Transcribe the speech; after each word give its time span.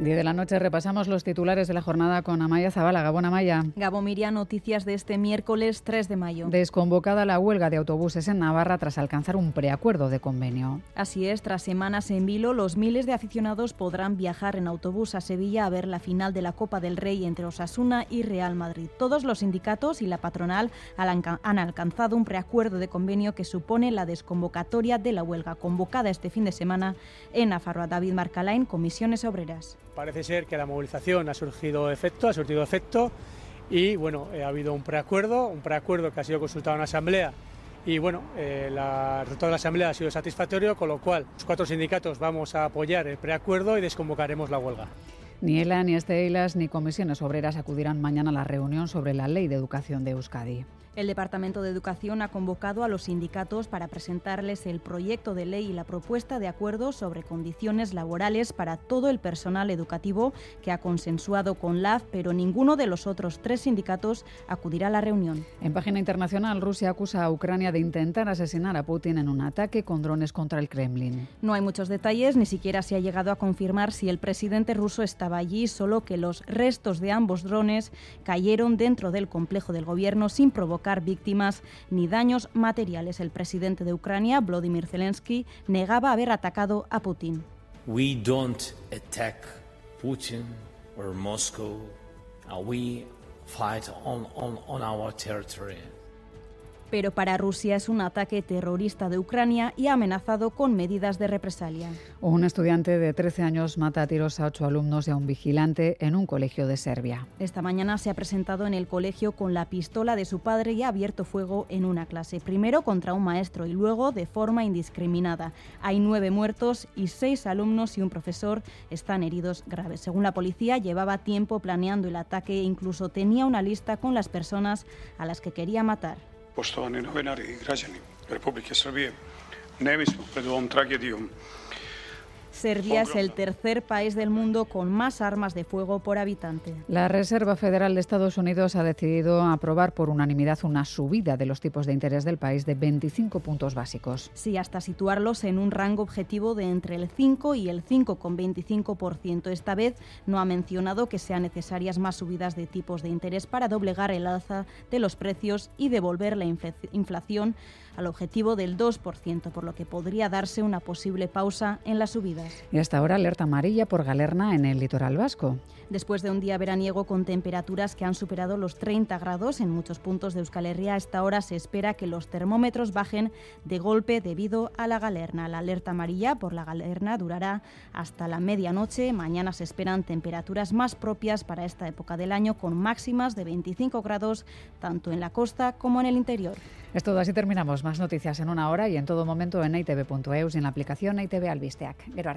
10 0.00 0.16
de 0.16 0.24
la 0.24 0.32
noche 0.32 0.58
repasamos 0.58 1.08
los 1.08 1.24
titulares 1.24 1.68
de 1.68 1.74
la 1.74 1.82
jornada 1.82 2.22
con 2.22 2.40
Amaya 2.40 2.70
Zabala. 2.70 3.02
Gabón 3.02 3.26
Amaya. 3.26 3.66
Gabo 3.76 4.00
Miria, 4.00 4.30
noticias 4.30 4.86
de 4.86 4.94
este 4.94 5.18
miércoles 5.18 5.82
3 5.82 6.08
de 6.08 6.16
mayo. 6.16 6.48
Desconvocada 6.48 7.26
la 7.26 7.38
huelga 7.38 7.68
de 7.68 7.76
autobuses 7.76 8.26
en 8.26 8.38
Navarra 8.38 8.78
tras 8.78 8.96
alcanzar 8.96 9.36
un 9.36 9.52
preacuerdo 9.52 10.08
de 10.08 10.18
convenio. 10.18 10.80
Así 10.94 11.26
es, 11.26 11.42
tras 11.42 11.62
semanas 11.62 12.10
en 12.10 12.24
vilo, 12.24 12.54
los 12.54 12.78
miles 12.78 13.04
de 13.04 13.12
aficionados 13.12 13.74
podrán 13.74 14.16
viajar 14.16 14.56
en 14.56 14.68
autobús 14.68 15.14
a 15.14 15.20
Sevilla 15.20 15.66
a 15.66 15.70
ver 15.70 15.86
la 15.86 15.98
final 15.98 16.32
de 16.32 16.40
la 16.40 16.52
Copa 16.52 16.80
del 16.80 16.96
Rey 16.96 17.26
entre 17.26 17.44
Osasuna 17.44 18.06
y 18.08 18.22
Real 18.22 18.54
Madrid. 18.54 18.88
Todos 18.98 19.22
los 19.22 19.40
sindicatos 19.40 20.00
y 20.00 20.06
la 20.06 20.16
patronal 20.16 20.70
han 20.96 21.58
alcanzado 21.58 22.16
un 22.16 22.24
preacuerdo 22.24 22.78
de 22.78 22.88
convenio 22.88 23.34
que 23.34 23.44
supone 23.44 23.90
la 23.90 24.06
desconvocatoria 24.06 24.96
de 24.96 25.12
la 25.12 25.22
huelga 25.22 25.56
convocada 25.56 26.08
este 26.08 26.30
fin 26.30 26.46
de 26.46 26.52
semana 26.52 26.94
en 27.34 27.50
Nafarroa. 27.50 27.86
David 27.86 28.14
Marcalain, 28.14 28.64
Comisiones 28.64 29.24
Obreras. 29.24 29.76
Parece 30.00 30.24
ser 30.24 30.46
que 30.46 30.56
la 30.56 30.64
movilización 30.64 31.28
ha 31.28 31.34
surgido 31.34 31.90
efecto, 31.90 32.26
ha 32.26 32.32
surtido 32.32 32.62
efecto 32.62 33.12
y 33.68 33.96
bueno, 33.96 34.28
eh, 34.32 34.42
ha 34.42 34.48
habido 34.48 34.72
un 34.72 34.82
preacuerdo, 34.82 35.48
un 35.48 35.60
preacuerdo 35.60 36.10
que 36.10 36.20
ha 36.20 36.24
sido 36.24 36.40
consultado 36.40 36.76
en 36.76 36.78
la 36.78 36.84
Asamblea 36.84 37.34
y 37.84 37.98
bueno, 37.98 38.22
eh, 38.34 38.68
el 38.68 38.76
resultado 38.76 39.48
de 39.48 39.50
la 39.50 39.56
Asamblea 39.56 39.90
ha 39.90 39.94
sido 39.94 40.10
satisfactorio, 40.10 40.74
con 40.74 40.88
lo 40.88 41.02
cual 41.02 41.26
los 41.34 41.44
cuatro 41.44 41.66
sindicatos 41.66 42.18
vamos 42.18 42.54
a 42.54 42.64
apoyar 42.64 43.08
el 43.08 43.18
preacuerdo 43.18 43.76
y 43.76 43.82
desconvocaremos 43.82 44.48
la 44.48 44.56
huelga. 44.56 44.86
Ni 45.42 45.60
ELA, 45.60 45.84
ni 45.84 45.96
Estelas, 45.96 46.56
ni 46.56 46.68
comisiones 46.68 47.20
obreras 47.20 47.56
acudirán 47.56 48.00
mañana 48.00 48.30
a 48.30 48.32
la 48.32 48.44
reunión 48.44 48.88
sobre 48.88 49.12
la 49.12 49.28
Ley 49.28 49.48
de 49.48 49.56
Educación 49.56 50.02
de 50.02 50.12
Euskadi. 50.12 50.64
El 50.96 51.06
Departamento 51.06 51.62
de 51.62 51.70
Educación 51.70 52.20
ha 52.20 52.28
convocado 52.28 52.82
a 52.82 52.88
los 52.88 53.04
sindicatos 53.04 53.68
para 53.68 53.86
presentarles 53.86 54.66
el 54.66 54.80
proyecto 54.80 55.34
de 55.34 55.46
ley 55.46 55.66
y 55.66 55.72
la 55.72 55.84
propuesta 55.84 56.40
de 56.40 56.48
acuerdo 56.48 56.90
sobre 56.90 57.22
condiciones 57.22 57.94
laborales 57.94 58.52
para 58.52 58.76
todo 58.76 59.08
el 59.08 59.20
personal 59.20 59.70
educativo 59.70 60.32
que 60.62 60.72
ha 60.72 60.78
consensuado 60.78 61.54
con 61.54 61.80
LAF, 61.80 62.02
pero 62.10 62.32
ninguno 62.32 62.74
de 62.74 62.88
los 62.88 63.06
otros 63.06 63.38
tres 63.40 63.60
sindicatos 63.60 64.26
acudirá 64.48 64.88
a 64.88 64.90
la 64.90 65.00
reunión. 65.00 65.46
En 65.60 65.72
página 65.72 66.00
internacional, 66.00 66.60
Rusia 66.60 66.90
acusa 66.90 67.22
a 67.22 67.30
Ucrania 67.30 67.70
de 67.70 67.78
intentar 67.78 68.28
asesinar 68.28 68.76
a 68.76 68.82
Putin 68.82 69.18
en 69.18 69.28
un 69.28 69.42
ataque 69.42 69.84
con 69.84 70.02
drones 70.02 70.32
contra 70.32 70.58
el 70.58 70.68
Kremlin. 70.68 71.28
No 71.40 71.52
hay 71.52 71.60
muchos 71.60 71.88
detalles, 71.88 72.36
ni 72.36 72.46
siquiera 72.46 72.82
se 72.82 72.96
ha 72.96 73.00
llegado 73.00 73.30
a 73.30 73.36
confirmar 73.36 73.92
si 73.92 74.08
el 74.08 74.18
presidente 74.18 74.74
ruso 74.74 75.04
estaba 75.04 75.36
allí, 75.36 75.68
solo 75.68 76.04
que 76.04 76.16
los 76.16 76.44
restos 76.46 76.98
de 76.98 77.12
ambos 77.12 77.44
drones 77.44 77.92
cayeron 78.24 78.76
dentro 78.76 79.12
del 79.12 79.28
complejo 79.28 79.72
del 79.72 79.84
gobierno 79.84 80.28
sin 80.28 80.50
provocar 80.50 80.79
víctimas 81.04 81.62
ni 81.90 82.08
daños 82.08 82.48
materiales. 82.52 83.20
El 83.20 83.30
presidente 83.30 83.84
de 83.84 83.92
Ucrania, 83.92 84.40
Vladimir 84.40 84.86
Zelensky, 84.86 85.46
negaba 85.66 86.12
haber 86.12 86.30
atacado 86.30 86.86
a 86.90 87.00
Putin. 87.00 87.42
We 87.86 88.16
don't 88.22 88.74
attack 88.92 89.46
Putin 90.02 90.44
or 90.96 91.14
Moscow. 91.14 91.80
We 92.64 93.06
fight 93.46 93.88
on, 94.04 94.26
on, 94.34 94.58
on 94.66 94.82
our 94.82 95.12
territory 95.12 95.78
pero 96.90 97.10
para 97.10 97.36
Rusia 97.36 97.76
es 97.76 97.88
un 97.88 98.00
ataque 98.00 98.42
terrorista 98.42 99.08
de 99.08 99.18
Ucrania 99.18 99.72
y 99.76 99.86
ha 99.86 99.94
amenazado 99.94 100.50
con 100.50 100.74
medidas 100.74 101.18
de 101.18 101.26
represalia. 101.26 101.88
Un 102.20 102.44
estudiante 102.44 102.98
de 102.98 103.14
13 103.14 103.42
años 103.42 103.78
mata 103.78 104.02
a 104.02 104.06
tiros 104.06 104.40
a 104.40 104.46
ocho 104.46 104.66
alumnos 104.66 105.08
y 105.08 105.10
a 105.10 105.16
un 105.16 105.26
vigilante 105.26 105.96
en 106.00 106.16
un 106.16 106.26
colegio 106.26 106.66
de 106.66 106.76
Serbia. 106.76 107.26
Esta 107.38 107.62
mañana 107.62 107.98
se 107.98 108.10
ha 108.10 108.14
presentado 108.14 108.66
en 108.66 108.74
el 108.74 108.86
colegio 108.86 109.32
con 109.32 109.54
la 109.54 109.66
pistola 109.66 110.16
de 110.16 110.24
su 110.24 110.40
padre 110.40 110.72
y 110.72 110.82
ha 110.82 110.88
abierto 110.88 111.24
fuego 111.24 111.66
en 111.68 111.84
una 111.84 112.06
clase, 112.06 112.40
primero 112.40 112.82
contra 112.82 113.14
un 113.14 113.22
maestro 113.22 113.66
y 113.66 113.72
luego 113.72 114.12
de 114.12 114.26
forma 114.26 114.64
indiscriminada. 114.64 115.52
Hay 115.82 116.00
nueve 116.00 116.30
muertos 116.30 116.88
y 116.96 117.08
seis 117.08 117.46
alumnos 117.46 117.96
y 117.98 118.02
un 118.02 118.10
profesor 118.10 118.62
están 118.90 119.22
heridos 119.22 119.64
graves. 119.66 120.00
Según 120.00 120.22
la 120.22 120.34
policía, 120.34 120.78
llevaba 120.78 121.18
tiempo 121.18 121.60
planeando 121.60 122.08
el 122.08 122.16
ataque 122.16 122.54
e 122.54 122.62
incluso 122.62 123.08
tenía 123.08 123.46
una 123.46 123.62
lista 123.62 123.96
con 123.96 124.14
las 124.14 124.28
personas 124.28 124.86
a 125.18 125.26
las 125.26 125.40
que 125.40 125.52
quería 125.52 125.82
matar. 125.82 126.18
Poštovani 126.54 127.02
novinari 127.02 127.42
i 127.42 127.64
građani 127.64 127.98
Republike 128.28 128.74
Srbije, 128.74 129.12
ne 129.80 129.96
mi 129.96 130.06
smo 130.06 130.24
pred 130.34 130.46
ovom 130.46 130.68
tragedijom 130.68 131.30
Serbia 132.60 133.00
es 133.00 133.16
el 133.16 133.32
tercer 133.32 133.80
país 133.80 134.14
del 134.14 134.28
mundo 134.28 134.66
con 134.66 134.92
más 134.92 135.22
armas 135.22 135.54
de 135.54 135.64
fuego 135.64 136.00
por 136.00 136.18
habitante. 136.18 136.74
La 136.88 137.08
Reserva 137.08 137.56
Federal 137.56 137.94
de 137.94 138.00
Estados 138.00 138.36
Unidos 138.36 138.76
ha 138.76 138.82
decidido 138.82 139.40
aprobar 139.40 139.94
por 139.94 140.10
unanimidad 140.10 140.58
una 140.64 140.84
subida 140.84 141.38
de 141.38 141.46
los 141.46 141.60
tipos 141.60 141.86
de 141.86 141.94
interés 141.94 142.22
del 142.26 142.36
país 142.36 142.66
de 142.66 142.74
25 142.74 143.40
puntos 143.40 143.74
básicos. 143.74 144.30
Sí, 144.34 144.58
hasta 144.58 144.82
situarlos 144.82 145.42
en 145.44 145.58
un 145.58 145.70
rango 145.70 146.02
objetivo 146.02 146.54
de 146.54 146.64
entre 146.64 146.96
el 146.96 147.08
5 147.08 147.54
y 147.54 147.70
el 147.70 147.82
5,25%. 147.82 149.50
Esta 149.50 149.74
vez 149.74 149.94
no 150.26 150.38
ha 150.38 150.44
mencionado 150.44 151.08
que 151.08 151.18
sean 151.18 151.40
necesarias 151.40 151.98
más 151.98 152.16
subidas 152.16 152.56
de 152.56 152.66
tipos 152.66 153.02
de 153.02 153.08
interés 153.08 153.46
para 153.46 153.68
doblegar 153.68 154.10
el 154.10 154.26
alza 154.26 154.66
de 154.90 154.98
los 154.98 155.16
precios 155.16 155.70
y 155.78 155.88
devolver 155.88 156.36
la 156.36 156.44
inflación 156.44 157.54
al 157.96 158.06
objetivo 158.06 158.56
del 158.56 158.76
2%, 158.76 159.50
por 159.50 159.64
lo 159.64 159.74
que 159.74 159.86
podría 159.86 160.28
darse 160.28 160.62
una 160.62 160.80
posible 160.80 161.28
pausa 161.28 161.80
en 161.84 161.98
las 161.98 162.10
subidas. 162.10 162.49
Y 162.72 162.78
hasta 162.78 162.98
ahora 162.98 163.16
alerta 163.16 163.44
amarilla 163.44 163.86
por 163.86 164.04
galerna 164.04 164.54
en 164.54 164.64
el 164.64 164.78
litoral 164.78 165.16
vasco. 165.16 165.56
Después 165.90 166.22
de 166.22 166.30
un 166.30 166.38
día 166.38 166.56
veraniego 166.56 167.02
con 167.02 167.24
temperaturas 167.24 167.96
que 167.96 168.04
han 168.04 168.14
superado 168.14 168.56
los 168.56 168.78
30 168.78 169.18
grados 169.18 169.60
en 169.60 169.70
muchos 169.70 169.98
puntos 169.98 170.34
de 170.34 170.40
Euskal 170.40 170.66
Herria, 170.66 170.94
a 170.94 170.96
esta 170.96 171.22
hora 171.24 171.42
se 171.42 171.56
espera 171.56 171.94
que 171.94 172.06
los 172.06 172.28
termómetros 172.28 172.92
bajen 172.92 173.32
de 173.64 173.78
golpe 173.80 174.20
debido 174.20 174.70
a 174.76 174.86
la 174.86 175.00
galerna. 175.00 175.48
La 175.48 175.58
alerta 175.58 175.90
amarilla 175.90 176.36
por 176.36 176.52
la 176.52 176.64
galerna 176.64 177.18
durará 177.18 177.62
hasta 177.92 178.28
la 178.28 178.38
medianoche. 178.38 179.12
Mañana 179.12 179.52
se 179.52 179.64
esperan 179.64 180.04
temperaturas 180.04 180.72
más 180.72 180.94
propias 180.94 181.42
para 181.42 181.64
esta 181.64 181.88
época 181.88 182.16
del 182.16 182.30
año, 182.30 182.56
con 182.56 182.76
máximas 182.76 183.34
de 183.34 183.44
25 183.44 184.00
grados 184.02 184.46
tanto 184.78 185.10
en 185.10 185.18
la 185.18 185.30
costa 185.30 185.72
como 185.72 186.00
en 186.00 186.06
el 186.06 186.16
interior. 186.16 186.54
Es 186.92 187.02
todo, 187.04 187.20
así 187.20 187.32
terminamos. 187.32 187.84
Más 187.84 188.00
noticias 188.00 188.40
en 188.40 188.48
una 188.48 188.70
hora 188.70 188.88
y 188.88 188.96
en 188.96 189.06
todo 189.06 189.24
momento 189.24 189.62
en 189.62 189.74
itv.eus 189.74 190.54
y 190.54 190.58
en 190.58 190.62
la 190.64 190.70
aplicación 190.70 191.20
ITV 191.20 191.48
Albisteac. 191.48 191.96
Gero. 192.14 192.30